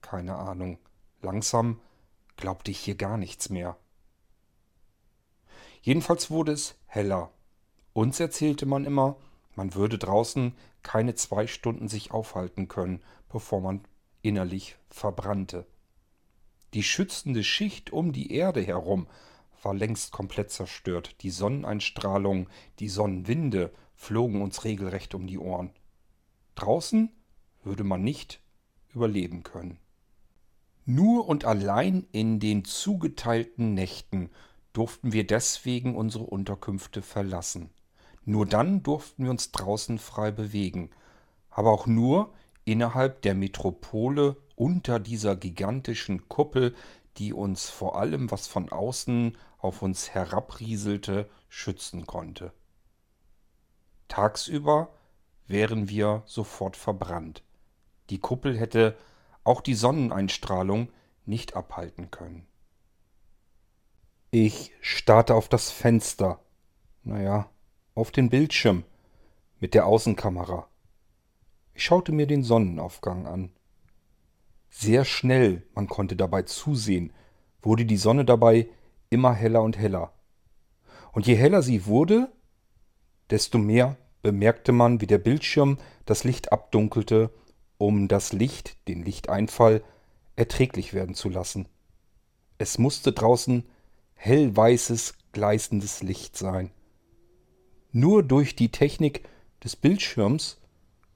Keine 0.00 0.36
Ahnung. 0.36 0.78
Langsam 1.20 1.80
glaubte 2.42 2.72
ich 2.72 2.80
hier 2.80 2.96
gar 2.96 3.18
nichts 3.18 3.50
mehr. 3.50 3.76
Jedenfalls 5.80 6.28
wurde 6.28 6.50
es 6.50 6.74
heller. 6.86 7.30
Uns 7.92 8.18
erzählte 8.18 8.66
man 8.66 8.84
immer, 8.84 9.14
man 9.54 9.76
würde 9.76 9.96
draußen 9.96 10.52
keine 10.82 11.14
zwei 11.14 11.46
Stunden 11.46 11.86
sich 11.86 12.10
aufhalten 12.10 12.66
können, 12.66 13.00
bevor 13.28 13.60
man 13.60 13.84
innerlich 14.22 14.76
verbrannte. 14.90 15.66
Die 16.74 16.82
schützende 16.82 17.44
Schicht 17.44 17.92
um 17.92 18.12
die 18.12 18.32
Erde 18.32 18.60
herum 18.60 19.06
war 19.62 19.72
längst 19.72 20.10
komplett 20.10 20.50
zerstört. 20.50 21.22
Die 21.22 21.30
Sonneneinstrahlung, 21.30 22.48
die 22.80 22.88
Sonnenwinde 22.88 23.72
flogen 23.94 24.42
uns 24.42 24.64
regelrecht 24.64 25.14
um 25.14 25.28
die 25.28 25.38
Ohren. 25.38 25.70
Draußen 26.56 27.12
würde 27.62 27.84
man 27.84 28.02
nicht 28.02 28.42
überleben 28.92 29.44
können. 29.44 29.78
Nur 30.84 31.28
und 31.28 31.44
allein 31.44 32.06
in 32.10 32.40
den 32.40 32.64
zugeteilten 32.64 33.74
Nächten 33.74 34.30
durften 34.72 35.12
wir 35.12 35.26
deswegen 35.26 35.96
unsere 35.96 36.24
Unterkünfte 36.24 37.02
verlassen. 37.02 37.70
Nur 38.24 38.46
dann 38.46 38.82
durften 38.82 39.24
wir 39.24 39.30
uns 39.30 39.52
draußen 39.52 39.98
frei 39.98 40.30
bewegen, 40.30 40.90
aber 41.50 41.70
auch 41.70 41.86
nur 41.86 42.32
innerhalb 42.64 43.22
der 43.22 43.34
Metropole 43.34 44.36
unter 44.56 44.98
dieser 44.98 45.36
gigantischen 45.36 46.28
Kuppel, 46.28 46.74
die 47.18 47.32
uns 47.32 47.68
vor 47.68 47.96
allem, 47.98 48.30
was 48.30 48.46
von 48.46 48.70
außen 48.70 49.36
auf 49.58 49.82
uns 49.82 50.10
herabrieselte, 50.10 51.28
schützen 51.48 52.06
konnte. 52.06 52.52
Tagsüber 54.08 54.92
wären 55.46 55.88
wir 55.88 56.22
sofort 56.26 56.76
verbrannt. 56.76 57.42
Die 58.10 58.18
Kuppel 58.18 58.58
hätte 58.58 58.96
auch 59.44 59.60
die 59.60 59.74
Sonneneinstrahlung 59.74 60.88
nicht 61.24 61.54
abhalten 61.56 62.10
können. 62.10 62.46
Ich 64.30 64.72
starrte 64.80 65.34
auf 65.34 65.48
das 65.48 65.70
Fenster, 65.70 66.40
naja, 67.04 67.50
auf 67.94 68.10
den 68.10 68.30
Bildschirm 68.30 68.84
mit 69.60 69.74
der 69.74 69.86
Außenkamera. 69.86 70.68
Ich 71.74 71.84
schaute 71.84 72.12
mir 72.12 72.26
den 72.26 72.42
Sonnenaufgang 72.42 73.26
an. 73.26 73.50
Sehr 74.70 75.04
schnell, 75.04 75.66
man 75.74 75.86
konnte 75.86 76.16
dabei 76.16 76.42
zusehen, 76.42 77.12
wurde 77.60 77.84
die 77.84 77.96
Sonne 77.96 78.24
dabei 78.24 78.68
immer 79.10 79.34
heller 79.34 79.62
und 79.62 79.78
heller. 79.78 80.12
Und 81.12 81.26
je 81.26 81.34
heller 81.34 81.62
sie 81.62 81.86
wurde, 81.86 82.32
desto 83.30 83.58
mehr 83.58 83.96
bemerkte 84.22 84.72
man, 84.72 85.00
wie 85.00 85.06
der 85.06 85.18
Bildschirm 85.18 85.78
das 86.06 86.24
Licht 86.24 86.52
abdunkelte, 86.52 87.30
um 87.82 88.06
das 88.06 88.32
Licht, 88.32 88.76
den 88.86 89.02
Lichteinfall, 89.02 89.82
erträglich 90.36 90.94
werden 90.94 91.16
zu 91.16 91.28
lassen. 91.28 91.66
Es 92.56 92.78
musste 92.78 93.10
draußen 93.10 93.64
hellweißes, 94.14 95.14
gleißendes 95.32 96.04
Licht 96.04 96.36
sein. 96.36 96.70
Nur 97.90 98.22
durch 98.22 98.54
die 98.54 98.70
Technik 98.70 99.28
des 99.64 99.74
Bildschirms 99.74 100.60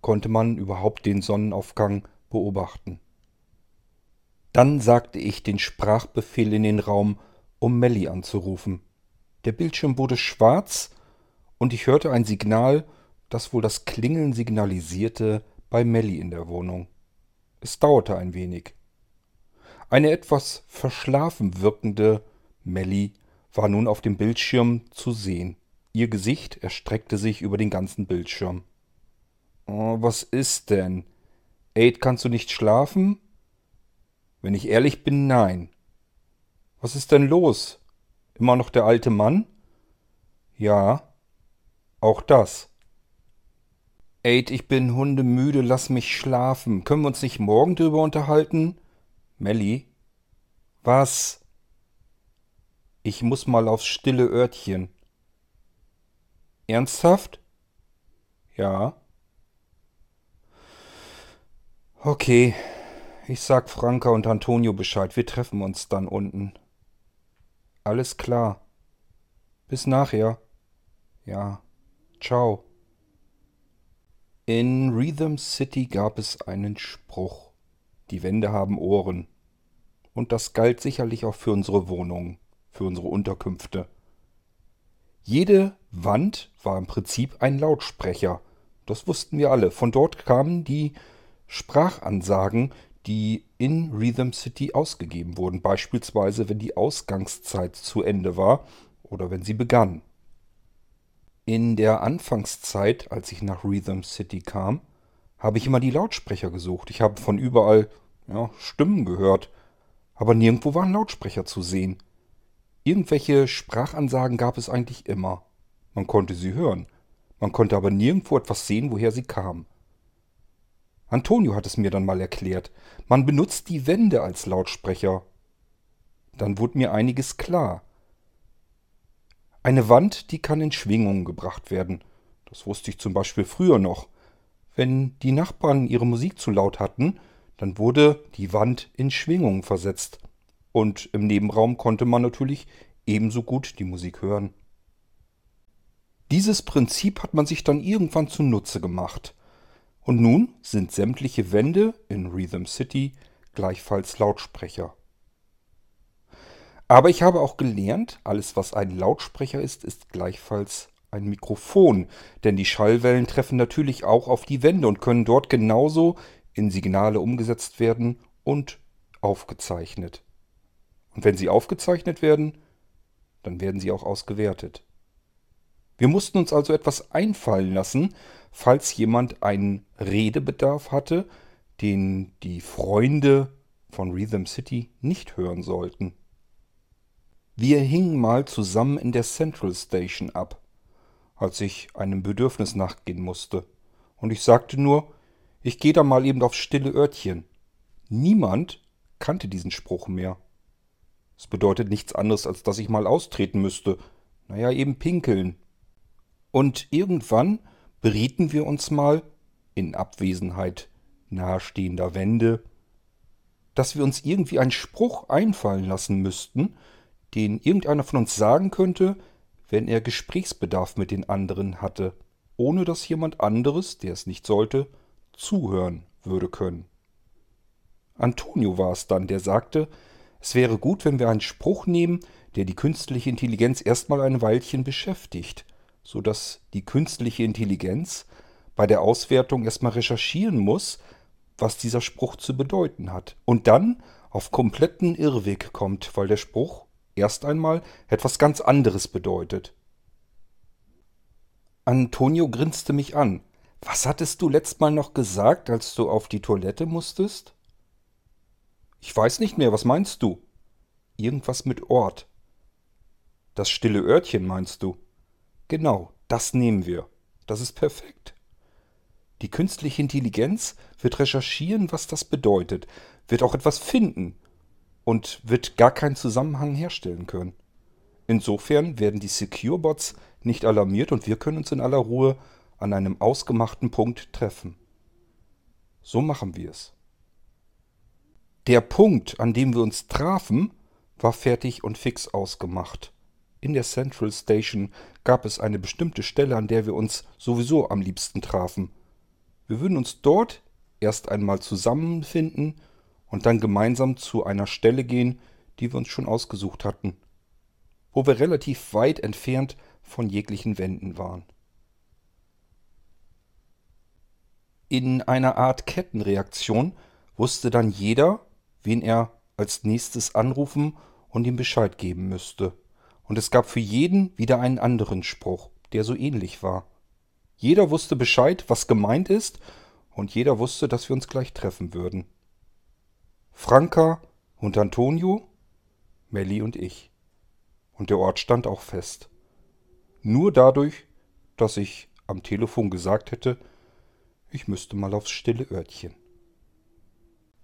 konnte 0.00 0.28
man 0.28 0.56
überhaupt 0.58 1.06
den 1.06 1.22
Sonnenaufgang 1.22 2.08
beobachten. 2.30 2.98
Dann 4.52 4.80
sagte 4.80 5.20
ich 5.20 5.44
den 5.44 5.60
Sprachbefehl 5.60 6.52
in 6.52 6.64
den 6.64 6.80
Raum, 6.80 7.20
um 7.60 7.78
Melly 7.78 8.08
anzurufen. 8.08 8.80
Der 9.44 9.52
Bildschirm 9.52 9.98
wurde 9.98 10.16
schwarz 10.16 10.90
und 11.58 11.72
ich 11.72 11.86
hörte 11.86 12.10
ein 12.10 12.24
Signal, 12.24 12.84
das 13.28 13.52
wohl 13.52 13.62
das 13.62 13.84
Klingeln 13.84 14.32
signalisierte 14.32 15.44
bei 15.70 15.84
Melly 15.84 16.18
in 16.18 16.30
der 16.30 16.48
Wohnung. 16.48 16.88
Es 17.60 17.78
dauerte 17.78 18.16
ein 18.16 18.34
wenig. 18.34 18.74
Eine 19.88 20.10
etwas 20.10 20.64
verschlafen 20.66 21.60
wirkende 21.60 22.22
Melly 22.64 23.12
war 23.54 23.68
nun 23.68 23.88
auf 23.88 24.00
dem 24.00 24.16
Bildschirm 24.16 24.82
zu 24.90 25.12
sehen. 25.12 25.56
Ihr 25.92 26.08
Gesicht 26.08 26.58
erstreckte 26.58 27.16
sich 27.18 27.40
über 27.40 27.56
den 27.56 27.70
ganzen 27.70 28.06
Bildschirm. 28.06 28.64
Oh, 29.66 29.96
was 30.00 30.22
ist 30.22 30.70
denn? 30.70 31.04
Aid, 31.74 32.00
kannst 32.00 32.24
du 32.24 32.28
nicht 32.28 32.50
schlafen? 32.50 33.18
Wenn 34.42 34.54
ich 34.54 34.68
ehrlich 34.68 35.04
bin, 35.04 35.26
nein. 35.26 35.70
Was 36.80 36.96
ist 36.96 37.12
denn 37.12 37.28
los? 37.28 37.80
Immer 38.34 38.56
noch 38.56 38.70
der 38.70 38.84
alte 38.84 39.10
Mann? 39.10 39.46
Ja, 40.56 41.14
auch 42.00 42.20
das. 42.20 42.68
Aid, 44.26 44.50
ich 44.50 44.66
bin 44.66 44.96
hundemüde, 44.96 45.60
lass 45.60 45.88
mich 45.88 46.16
schlafen. 46.16 46.82
Können 46.82 47.02
wir 47.02 47.06
uns 47.06 47.22
nicht 47.22 47.38
morgen 47.38 47.76
drüber 47.76 48.02
unterhalten? 48.02 48.76
Melly? 49.38 49.86
Was? 50.82 51.46
Ich 53.04 53.22
muss 53.22 53.46
mal 53.46 53.68
aufs 53.68 53.86
stille 53.86 54.26
Örtchen. 54.26 54.88
Ernsthaft? 56.66 57.40
Ja. 58.56 59.00
Okay, 62.00 62.52
ich 63.28 63.40
sag 63.40 63.70
Franka 63.70 64.08
und 64.08 64.26
Antonio 64.26 64.72
Bescheid. 64.72 65.16
Wir 65.16 65.24
treffen 65.24 65.62
uns 65.62 65.88
dann 65.88 66.08
unten. 66.08 66.52
Alles 67.84 68.16
klar. 68.16 68.66
Bis 69.68 69.86
nachher. 69.86 70.40
Ja. 71.24 71.62
Ciao. 72.20 72.65
In 74.48 74.90
Rhythm 74.90 75.38
City 75.38 75.86
gab 75.86 76.20
es 76.20 76.40
einen 76.42 76.78
Spruch. 76.78 77.50
Die 78.12 78.22
Wände 78.22 78.52
haben 78.52 78.78
Ohren. 78.78 79.26
Und 80.14 80.30
das 80.30 80.52
galt 80.52 80.80
sicherlich 80.80 81.24
auch 81.24 81.34
für 81.34 81.50
unsere 81.50 81.88
Wohnungen, 81.88 82.38
für 82.70 82.84
unsere 82.84 83.08
Unterkünfte. 83.08 83.88
Jede 85.24 85.74
Wand 85.90 86.52
war 86.62 86.78
im 86.78 86.86
Prinzip 86.86 87.42
ein 87.42 87.58
Lautsprecher. 87.58 88.40
Das 88.86 89.08
wussten 89.08 89.36
wir 89.36 89.50
alle. 89.50 89.72
Von 89.72 89.90
dort 89.90 90.24
kamen 90.24 90.62
die 90.62 90.92
Sprachansagen, 91.48 92.72
die 93.08 93.42
in 93.58 93.94
Rhythm 93.94 94.30
City 94.30 94.74
ausgegeben 94.74 95.38
wurden, 95.38 95.60
beispielsweise 95.60 96.48
wenn 96.48 96.60
die 96.60 96.76
Ausgangszeit 96.76 97.74
zu 97.74 98.04
Ende 98.04 98.36
war 98.36 98.64
oder 99.02 99.28
wenn 99.32 99.42
sie 99.42 99.54
begann. 99.54 100.02
In 101.48 101.76
der 101.76 102.02
Anfangszeit, 102.02 103.12
als 103.12 103.30
ich 103.30 103.40
nach 103.40 103.62
Rhythm 103.62 104.02
City 104.02 104.40
kam, 104.40 104.80
habe 105.38 105.58
ich 105.58 105.66
immer 105.68 105.78
die 105.78 105.92
Lautsprecher 105.92 106.50
gesucht. 106.50 106.90
Ich 106.90 107.00
habe 107.00 107.20
von 107.20 107.38
überall 107.38 107.88
ja, 108.26 108.50
Stimmen 108.58 109.04
gehört, 109.04 109.48
aber 110.16 110.34
nirgendwo 110.34 110.74
waren 110.74 110.92
Lautsprecher 110.92 111.44
zu 111.44 111.62
sehen. 111.62 111.98
Irgendwelche 112.82 113.46
Sprachansagen 113.46 114.38
gab 114.38 114.58
es 114.58 114.68
eigentlich 114.68 115.06
immer. 115.06 115.44
Man 115.94 116.08
konnte 116.08 116.34
sie 116.34 116.52
hören, 116.52 116.88
man 117.38 117.52
konnte 117.52 117.76
aber 117.76 117.92
nirgendwo 117.92 118.36
etwas 118.38 118.66
sehen, 118.66 118.90
woher 118.90 119.12
sie 119.12 119.22
kamen. 119.22 119.66
Antonio 121.06 121.54
hat 121.54 121.66
es 121.66 121.76
mir 121.76 121.92
dann 121.92 122.04
mal 122.04 122.20
erklärt. 122.20 122.72
Man 123.06 123.24
benutzt 123.24 123.68
die 123.68 123.86
Wände 123.86 124.20
als 124.20 124.46
Lautsprecher. 124.46 125.22
Dann 126.36 126.58
wurde 126.58 126.78
mir 126.78 126.92
einiges 126.92 127.36
klar. 127.36 127.82
Eine 129.66 129.88
Wand, 129.88 130.30
die 130.30 130.38
kann 130.38 130.60
in 130.60 130.70
Schwingungen 130.70 131.24
gebracht 131.24 131.72
werden. 131.72 132.04
Das 132.44 132.68
wusste 132.68 132.92
ich 132.92 133.00
zum 133.00 133.12
Beispiel 133.12 133.44
früher 133.44 133.80
noch. 133.80 134.06
Wenn 134.76 135.18
die 135.18 135.32
Nachbarn 135.32 135.88
ihre 135.88 136.06
Musik 136.06 136.38
zu 136.38 136.52
laut 136.52 136.78
hatten, 136.78 137.18
dann 137.56 137.76
wurde 137.76 138.24
die 138.36 138.52
Wand 138.52 138.88
in 138.94 139.10
Schwingungen 139.10 139.64
versetzt. 139.64 140.20
Und 140.70 141.08
im 141.12 141.26
Nebenraum 141.26 141.78
konnte 141.78 142.04
man 142.04 142.22
natürlich 142.22 142.68
ebenso 143.06 143.42
gut 143.42 143.80
die 143.80 143.84
Musik 143.84 144.22
hören. 144.22 144.54
Dieses 146.30 146.62
Prinzip 146.62 147.24
hat 147.24 147.34
man 147.34 147.46
sich 147.46 147.64
dann 147.64 147.80
irgendwann 147.80 148.28
zunutze 148.28 148.80
gemacht. 148.80 149.34
Und 150.00 150.20
nun 150.20 150.54
sind 150.62 150.92
sämtliche 150.92 151.50
Wände 151.50 151.92
in 152.08 152.26
Rhythm 152.26 152.66
City 152.66 153.14
gleichfalls 153.52 154.20
Lautsprecher. 154.20 154.94
Aber 156.88 157.10
ich 157.10 157.22
habe 157.22 157.40
auch 157.40 157.56
gelernt, 157.56 158.20
alles 158.22 158.56
was 158.56 158.72
ein 158.72 158.96
Lautsprecher 158.96 159.60
ist, 159.60 159.84
ist 159.84 160.10
gleichfalls 160.10 160.88
ein 161.10 161.24
Mikrofon, 161.24 162.08
denn 162.44 162.56
die 162.56 162.64
Schallwellen 162.64 163.26
treffen 163.26 163.56
natürlich 163.56 164.04
auch 164.04 164.28
auf 164.28 164.44
die 164.44 164.62
Wände 164.62 164.86
und 164.86 165.00
können 165.00 165.24
dort 165.24 165.50
genauso 165.50 166.16
in 166.52 166.70
Signale 166.70 167.20
umgesetzt 167.20 167.80
werden 167.80 168.20
und 168.44 168.78
aufgezeichnet. 169.20 170.22
Und 171.14 171.24
wenn 171.24 171.36
sie 171.36 171.48
aufgezeichnet 171.48 172.22
werden, 172.22 172.58
dann 173.42 173.60
werden 173.60 173.80
sie 173.80 173.90
auch 173.90 174.02
ausgewertet. 174.02 174.84
Wir 175.98 176.08
mussten 176.08 176.38
uns 176.38 176.52
also 176.52 176.72
etwas 176.72 177.10
einfallen 177.12 177.72
lassen, 177.72 178.14
falls 178.50 178.94
jemand 178.96 179.42
einen 179.42 179.86
Redebedarf 179.98 180.92
hatte, 180.92 181.26
den 181.80 182.32
die 182.42 182.60
Freunde 182.60 183.52
von 183.90 184.12
Rhythm 184.12 184.44
City 184.44 184.90
nicht 185.00 185.36
hören 185.36 185.62
sollten. 185.62 186.14
Wir 187.58 187.80
hingen 187.80 188.20
mal 188.20 188.44
zusammen 188.44 188.98
in 188.98 189.12
der 189.12 189.22
Central 189.22 189.74
Station 189.74 190.28
ab, 190.30 190.60
als 191.36 191.58
ich 191.62 191.88
einem 191.94 192.22
Bedürfnis 192.22 192.74
nachgehen 192.74 193.22
musste, 193.22 193.64
und 194.18 194.30
ich 194.30 194.42
sagte 194.42 194.78
nur, 194.78 195.12
ich 195.62 195.78
gehe 195.78 195.94
da 195.94 196.02
mal 196.02 196.26
eben 196.26 196.42
aufs 196.42 196.58
stille 196.58 196.90
Örtchen. 196.90 197.44
Niemand 198.10 198.82
kannte 199.18 199.48
diesen 199.48 199.70
Spruch 199.70 200.06
mehr. 200.06 200.36
Es 201.38 201.46
bedeutet 201.46 201.88
nichts 201.88 202.14
anderes, 202.14 202.46
als 202.46 202.62
dass 202.62 202.78
ich 202.78 202.90
mal 202.90 203.06
austreten 203.06 203.62
müsste. 203.62 203.96
Naja, 204.48 204.70
eben 204.70 204.98
pinkeln. 204.98 205.56
Und 206.50 206.88
irgendwann 206.90 207.58
berieten 208.02 208.52
wir 208.52 208.66
uns 208.66 208.90
mal, 208.90 209.22
in 209.74 209.94
Abwesenheit 209.94 210.88
nahestehender 211.30 212.14
Wände, 212.14 212.62
dass 213.74 213.96
wir 213.96 214.04
uns 214.04 214.24
irgendwie 214.24 214.58
einen 214.58 214.70
Spruch 214.70 215.28
einfallen 215.30 215.84
lassen 215.84 216.20
müssten, 216.20 216.76
den 217.34 217.58
irgendeiner 217.58 218.04
von 218.04 218.20
uns 218.20 218.36
sagen 218.36 218.70
könnte, 218.70 219.16
wenn 219.68 219.88
er 219.88 220.00
Gesprächsbedarf 220.00 220.96
mit 220.96 221.10
den 221.10 221.28
anderen 221.28 221.82
hatte, 221.82 222.12
ohne 222.56 222.84
dass 222.84 223.08
jemand 223.08 223.40
anderes, 223.40 223.98
der 223.98 224.12
es 224.12 224.26
nicht 224.26 224.46
sollte, 224.46 224.86
zuhören 225.32 226.04
würde 226.22 226.48
können. 226.48 226.86
Antonio 228.16 228.78
war 228.78 228.92
es 228.92 229.06
dann, 229.06 229.26
der 229.26 229.40
sagte, 229.40 229.88
es 230.40 230.54
wäre 230.54 230.78
gut, 230.78 231.04
wenn 231.04 231.18
wir 231.18 231.28
einen 231.28 231.40
Spruch 231.40 231.86
nehmen, 231.86 232.20
der 232.54 232.64
die 232.64 232.76
künstliche 232.76 233.28
Intelligenz 233.28 233.84
erstmal 233.84 234.22
ein 234.22 234.40
Weilchen 234.40 234.84
beschäftigt, 234.84 235.66
so 236.02 236.20
dass 236.20 236.60
die 236.72 236.84
künstliche 236.84 237.42
Intelligenz 237.42 238.26
bei 238.74 238.86
der 238.86 239.00
Auswertung 239.02 239.64
erstmal 239.64 239.92
recherchieren 239.92 240.58
muss, 240.58 240.98
was 241.58 241.78
dieser 241.78 242.00
Spruch 242.00 242.36
zu 242.36 242.56
bedeuten 242.56 243.12
hat. 243.12 243.36
Und 243.44 243.66
dann 243.66 244.02
auf 244.30 244.50
kompletten 244.50 245.14
Irrweg 245.14 245.72
kommt, 245.72 246.16
weil 246.16 246.28
der 246.28 246.36
Spruch 246.36 246.85
erst 247.16 247.44
einmal 247.44 247.82
etwas 248.08 248.38
ganz 248.38 248.60
anderes 248.60 249.08
bedeutet. 249.08 249.74
Antonio 251.84 252.48
grinste 252.48 252.92
mich 252.92 253.16
an. 253.16 253.42
Was 253.80 254.06
hattest 254.06 254.42
du 254.42 254.48
letzt 254.48 254.80
Mal 254.80 254.90
noch 254.90 255.14
gesagt, 255.14 255.70
als 255.70 255.94
du 255.94 256.08
auf 256.08 256.28
die 256.28 256.40
Toilette 256.40 256.86
musstest? 256.86 257.54
Ich 259.00 259.16
weiß 259.16 259.40
nicht 259.40 259.58
mehr, 259.58 259.72
was 259.72 259.84
meinst 259.84 260.22
du? 260.22 260.42
Irgendwas 261.16 261.64
mit 261.64 261.90
Ort. 261.90 262.28
Das 263.54 263.70
stille 263.70 264.00
Örtchen 264.00 264.46
meinst 264.46 264.82
du? 264.82 264.96
Genau, 265.68 266.12
das 266.28 266.54
nehmen 266.54 266.86
wir. 266.86 267.08
Das 267.46 267.60
ist 267.60 267.72
perfekt. 267.72 268.34
Die 269.42 269.50
künstliche 269.50 270.02
Intelligenz 270.02 270.76
wird 271.00 271.18
recherchieren, 271.18 271.92
was 271.92 272.06
das 272.06 272.24
bedeutet, 272.24 272.86
wird 273.28 273.42
auch 273.42 273.54
etwas 273.54 273.78
finden 273.78 274.36
und 275.06 275.40
wird 275.44 275.76
gar 275.76 275.92
keinen 275.92 276.16
Zusammenhang 276.16 276.74
herstellen 276.74 277.28
können. 277.28 277.54
Insofern 278.26 278.98
werden 278.98 279.20
die 279.20 279.28
Secure-Bots 279.28 280.16
nicht 280.42 280.64
alarmiert 280.64 281.12
und 281.12 281.28
wir 281.28 281.36
können 281.36 281.58
uns 281.58 281.70
in 281.70 281.80
aller 281.80 281.96
Ruhe 281.96 282.36
an 282.76 282.92
einem 282.92 283.20
ausgemachten 283.20 283.92
Punkt 283.92 284.32
treffen. 284.32 284.74
So 286.02 286.20
machen 286.20 286.56
wir 286.56 286.70
es. 286.70 286.92
Der 288.66 288.80
Punkt, 288.80 289.38
an 289.38 289.54
dem 289.54 289.74
wir 289.74 289.82
uns 289.82 290.08
trafen, 290.08 290.72
war 291.18 291.32
fertig 291.32 291.84
und 291.84 291.96
fix 291.96 292.26
ausgemacht. 292.26 293.12
In 293.60 293.74
der 293.74 293.84
Central 293.84 294.32
Station 294.32 294.92
gab 295.22 295.44
es 295.44 295.60
eine 295.60 295.78
bestimmte 295.78 296.24
Stelle, 296.24 296.56
an 296.56 296.66
der 296.66 296.84
wir 296.84 296.94
uns 296.94 297.22
sowieso 297.38 297.90
am 297.90 298.00
liebsten 298.00 298.42
trafen. 298.42 298.90
Wir 299.68 299.78
würden 299.78 299.96
uns 299.96 300.20
dort 300.20 300.62
erst 300.98 301.28
einmal 301.28 301.60
zusammenfinden 301.60 302.74
und 303.36 303.44
dann 303.44 303.60
gemeinsam 303.60 304.16
zu 304.16 304.46
einer 304.46 304.66
Stelle 304.66 305.04
gehen, 305.04 305.38
die 305.78 305.92
wir 305.92 305.98
uns 305.98 306.08
schon 306.08 306.24
ausgesucht 306.24 306.86
hatten, 306.86 307.18
wo 308.14 308.26
wir 308.26 308.40
relativ 308.40 308.94
weit 308.94 309.20
entfernt 309.20 309.76
von 310.00 310.30
jeglichen 310.30 310.78
Wänden 310.78 311.18
waren. 311.18 311.44
In 314.88 315.20
einer 315.20 315.58
Art 315.58 315.86
Kettenreaktion 315.86 316.94
wusste 317.36 317.68
dann 317.68 317.90
jeder, 317.90 318.40
wen 318.82 319.02
er 319.02 319.32
als 319.58 319.84
nächstes 319.84 320.34
anrufen 320.34 320.96
und 321.28 321.46
ihm 321.46 321.56
Bescheid 321.56 321.98
geben 321.98 322.30
müsste. 322.30 322.72
Und 323.24 323.36
es 323.36 323.50
gab 323.50 323.68
für 323.68 323.80
jeden 323.80 324.32
wieder 324.38 324.60
einen 324.60 324.78
anderen 324.78 325.22
Spruch, 325.22 325.68
der 325.92 326.04
so 326.04 326.14
ähnlich 326.14 326.62
war. 326.62 326.86
Jeder 327.58 327.90
wusste 327.90 328.16
Bescheid, 328.16 328.64
was 328.68 328.86
gemeint 328.86 329.28
ist, 329.28 329.60
und 330.10 330.34
jeder 330.34 330.58
wusste, 330.58 330.88
dass 330.88 331.10
wir 331.10 331.14
uns 331.14 331.28
gleich 331.28 331.52
treffen 331.52 331.92
würden. 331.92 332.24
Franka 333.58 334.20
und 334.58 334.76
Antonio, 334.76 335.48
Melli 336.28 336.60
und 336.60 336.76
ich. 336.76 337.10
Und 337.94 338.10
der 338.10 338.18
Ort 338.18 338.38
stand 338.38 338.66
auch 338.66 338.82
fest. 338.82 339.30
Nur 340.20 340.52
dadurch, 340.52 341.06
dass 341.56 341.78
ich 341.78 342.08
am 342.26 342.42
Telefon 342.42 342.90
gesagt 342.90 343.32
hätte, 343.32 343.56
ich 344.50 344.68
müsste 344.68 344.94
mal 344.94 345.14
aufs 345.14 345.30
stille 345.30 345.66
Örtchen. 345.72 346.14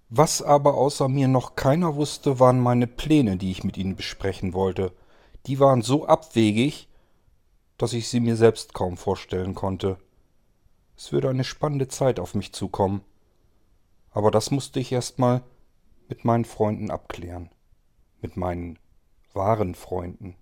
Was 0.09 0.41
aber 0.41 0.73
außer 0.73 1.07
mir 1.07 1.27
noch 1.27 1.55
keiner 1.55 1.95
wusste, 1.95 2.39
waren 2.39 2.59
meine 2.59 2.87
Pläne, 2.87 3.37
die 3.37 3.51
ich 3.51 3.63
mit 3.63 3.77
ihnen 3.77 3.95
besprechen 3.95 4.53
wollte. 4.53 4.91
Die 5.45 5.59
waren 5.59 5.83
so 5.83 6.07
abwegig, 6.07 6.89
dass 7.77 7.93
ich 7.93 8.09
sie 8.09 8.19
mir 8.19 8.35
selbst 8.35 8.73
kaum 8.73 8.97
vorstellen 8.97 9.53
konnte. 9.53 9.99
Es 10.97 11.11
würde 11.11 11.29
eine 11.29 11.43
spannende 11.43 11.87
Zeit 11.87 12.19
auf 12.19 12.33
mich 12.33 12.51
zukommen. 12.51 13.01
Aber 14.09 14.31
das 14.31 14.49
musste 14.51 14.79
ich 14.79 14.91
erstmal 14.91 15.43
mit 16.07 16.25
meinen 16.25 16.45
Freunden 16.45 16.91
abklären. 16.91 17.49
Mit 18.21 18.37
meinen 18.37 18.79
wahren 19.33 19.75
Freunden. 19.75 20.35